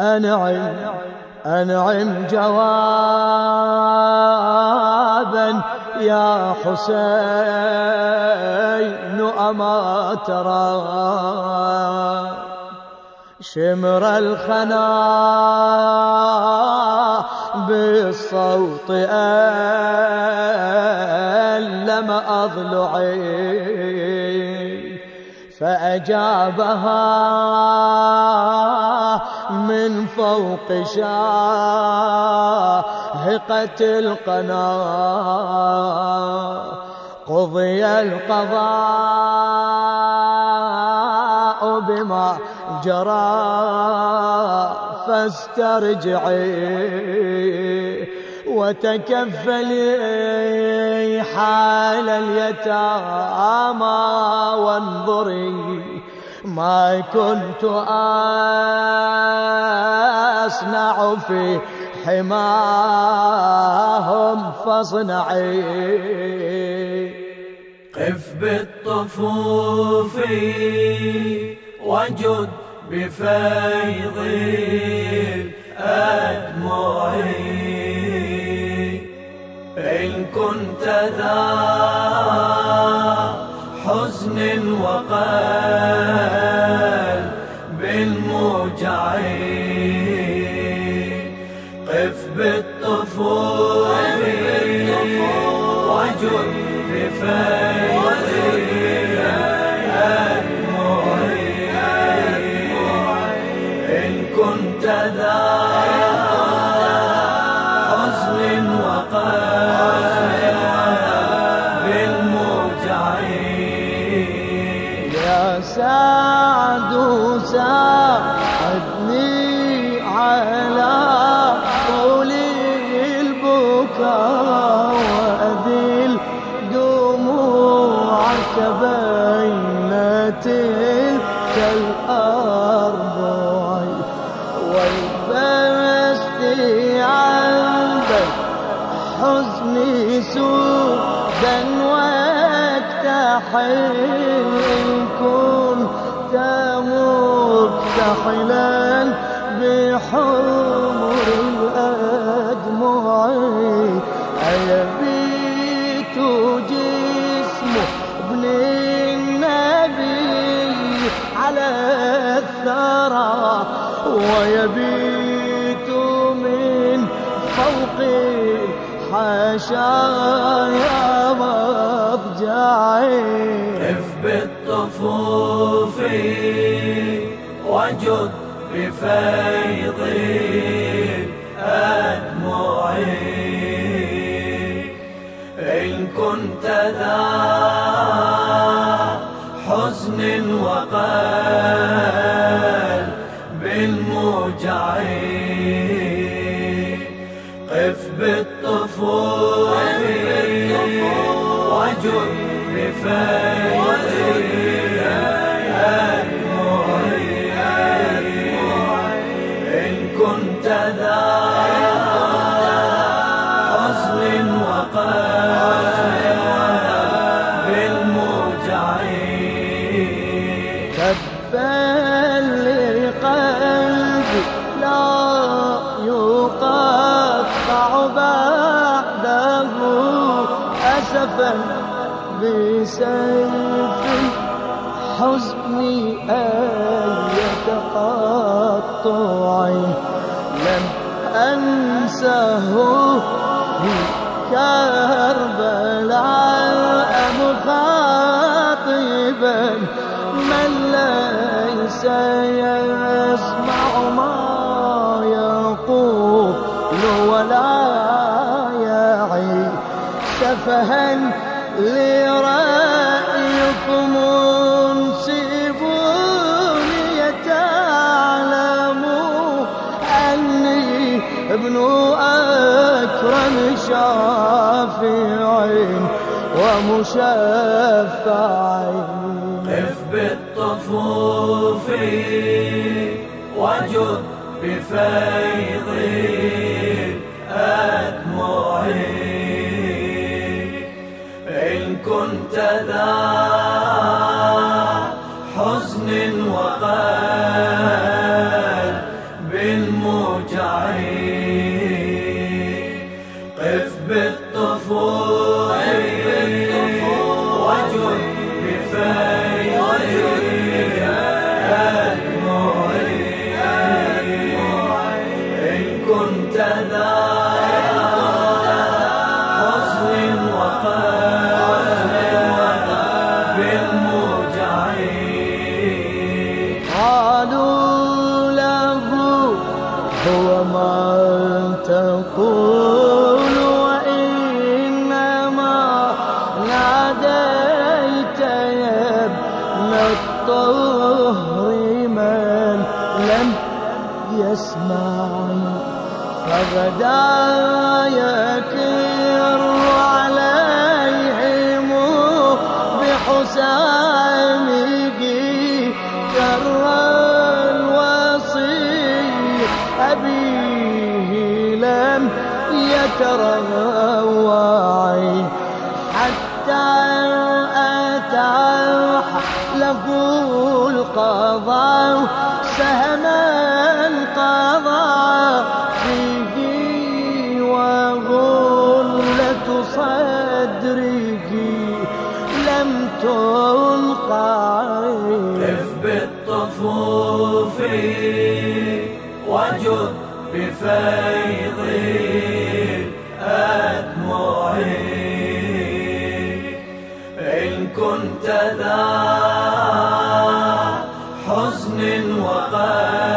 أنعم 0.00 0.76
أنعم 1.46 2.26
جوابا 2.30 2.66
يا 6.00 6.54
حسين 6.64 7.96
أما 9.38 10.16
ترى. 10.26 11.16
شمر 13.40 14.18
الخنا 14.18 14.86
بالصوت 17.68 18.90
ألم 18.90 19.20
أضلعي 22.28 23.36
فأجابها 25.60 27.26
من 29.50 30.06
فوق 30.06 30.68
شاهقة 30.94 31.00
القناة. 33.80 35.16
قضي 37.28 37.86
القضاء 37.86 39.06
بما 41.80 42.38
جرى 42.84 43.36
فاسترجعي 45.06 46.46
وتكفلي 48.46 49.92
حال 51.34 52.08
اليتامى 52.08 53.84
وانظري. 54.64 55.95
ما 56.56 57.00
كنت 57.12 57.64
أصنع 60.46 61.16
في 61.16 61.60
حماهم 62.04 62.38
فاصنعي. 64.64 65.62
قف 67.96 68.34
بالطفوف 68.40 70.14
وجد 71.84 72.48
بفيض 72.90 74.16
الأدمع. 75.76 76.96
إن 79.78 80.24
كنت 80.34 80.84
ذا 81.18 81.36
حزن 83.84 84.38
وقل 84.82 86.45
بين 128.56 129.90
تلك 130.42 131.56
الأربع 131.76 133.16
والبستي 135.56 137.02
عندك 137.02 138.30
حزني 139.20 140.22
سودا 140.22 141.58
واكتحل 141.92 143.66
كنت 145.20 146.34
مكتحلا 148.06 148.74
بحمر 149.60 150.95
ويبيت 164.38 165.90
من 166.42 166.98
فوق 167.56 167.98
الحشايا 169.62 171.32
مضجعي 171.32 173.16
قف 173.80 174.08
بالطفوف 174.22 175.96
وجد 177.68 178.30
بفيض 178.74 180.00
الأدمع 181.58 182.96
إن 185.58 186.06
كنت 186.06 186.64
ذا 186.66 187.20
حزن 189.68 190.20
وقل 190.54 191.45
كنت 210.18 210.66
ذا 210.66 211.22
حزن 213.70 214.48
وقل 214.62 215.12
بالموجع 217.66 218.96
تبا 220.96 221.76
لقلبي 223.04 224.42
لا 224.80 225.04
يقطع 226.06 228.06
بعده 228.06 229.70
أسفا 230.98 231.75
بسيف 232.46 234.02
حزني 235.20 235.98
أن 236.30 236.52
يتقطع 237.38 238.76
لم 240.66 240.84
أنسه 241.36 242.72
في 243.82 243.94
كربلاء 244.50 245.66
مخاطبا. 247.40 248.06
من 250.34 250.70
ليس 250.92 252.02
يسمع 253.24 253.90
ما 254.16 254.36
يقول 255.24 256.54
ولا 257.28 257.72
يعي 258.80 259.54
سفها 260.40 261.55
انسبوني 265.86 267.32
تعلموا 267.44 269.26
أني 270.32 271.20
ابن 271.50 271.76
أكرم 272.18 273.56
شافع 273.88 275.66
ومشفع 276.56 277.26
قف 279.66 279.98
بالطفوف 280.12 281.86
وجد 283.58 284.22
بفيض 284.62 285.88
ذا 292.84 293.35
هو 330.66 330.72
ما 330.72 331.74
تقول 331.84 333.58
وإنما 333.82 335.28
ناديت 336.68 338.40
يا 338.40 339.24
ابن 339.24 339.92
الطهر 339.92 341.68
من 342.08 342.76
لم 343.28 343.48
يسمع. 344.32 345.26
فغدا 346.46 347.95
يتروعي 364.06 365.44
حتى 366.14 366.86
أتاح 367.76 369.24
له 369.76 370.04
القضاء 370.88 372.18
سهما 372.78 373.46
قضى 374.36 375.64
فيه 376.02 376.56
وغلة 377.62 379.68
صدره 379.94 381.50
لم 382.68 382.90
تلقى 383.22 384.56
قف 385.62 385.86
بالطفوف 386.02 387.76
وجد 389.48 390.12
بفيض 390.54 391.45
حزن 401.86 402.30
وقلب 402.40 403.35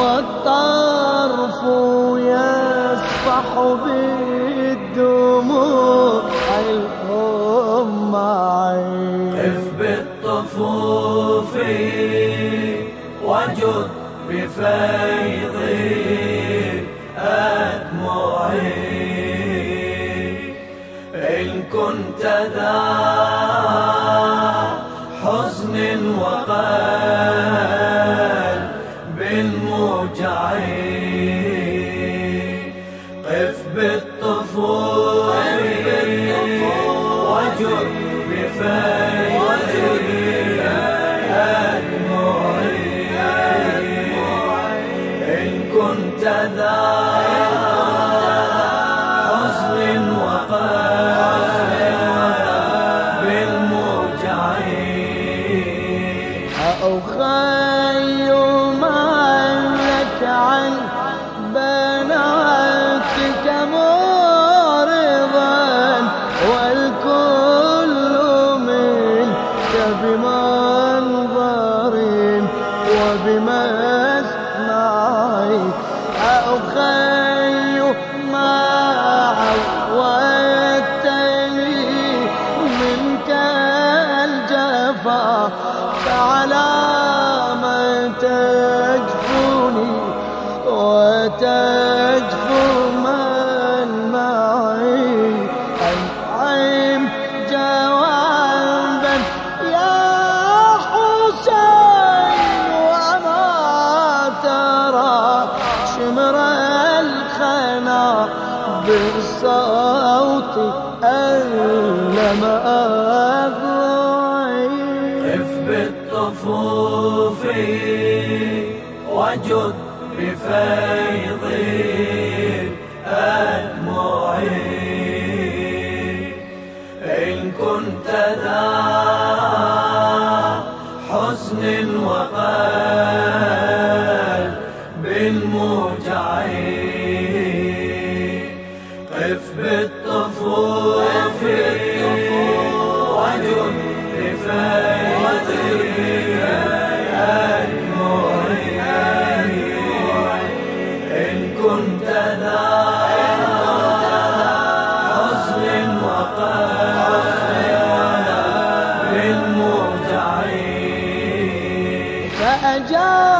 والطرف 0.00 1.60
يسفح 2.16 3.48
بالدموع 4.94 5.42
الأمعين. 6.70 7.78
قف 9.38 9.64
بالطفوف 9.78 11.52
وجد 13.24 13.88
بفيض 14.28 15.56
أدمعي 17.18 19.07
كنت 21.72 22.22
ذا 22.54 22.78
حزن 25.22 25.76
وقلب 26.18 26.68
موجعين 29.64 30.98
قف 33.24 33.58
بالطفول 33.74 35.28
وجد 37.28 37.88
بفيض 38.30 39.37
فعلى 86.04 86.70
ما 87.62 87.82
تجفوني 88.20 89.92
وتجفو 90.66 92.66
من 93.04 93.88
معي. 94.12 95.48
أنعم 95.88 97.02
جوابا 97.50 99.16
يا 99.76 99.98
حسين 100.88 102.62
وما 102.90 103.46
ترى. 104.42 105.22
شمر 105.94 106.36
الخنا 107.00 108.04
بالصوت 108.86 110.56
ألم 111.04 112.42
صفوفي 116.18 117.68
وجد 119.12 119.74
بفيض 120.18 121.44
المعين. 123.06 124.48
إن 127.04 127.38
كنت 127.60 128.08
ذا 128.42 128.64
حزن 131.08 131.64
وقلب 132.04 132.87
job. 162.88 163.37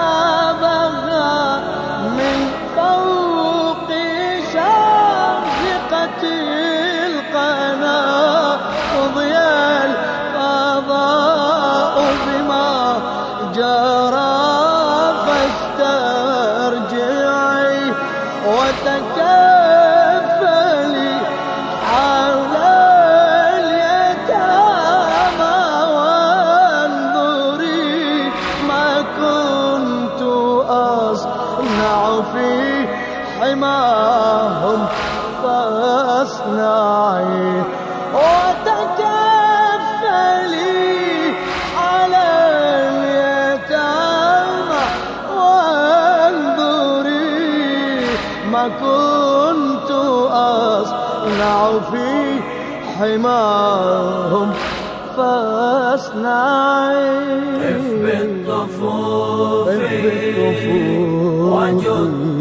كنت 48.68 49.90
أصنع 50.30 51.58
في 51.90 52.08
حماهم 52.98 54.48
فاصنع 55.16 56.92
اثبت 57.62 58.30
طفوفي. 58.48 59.88
وجد 61.40 62.37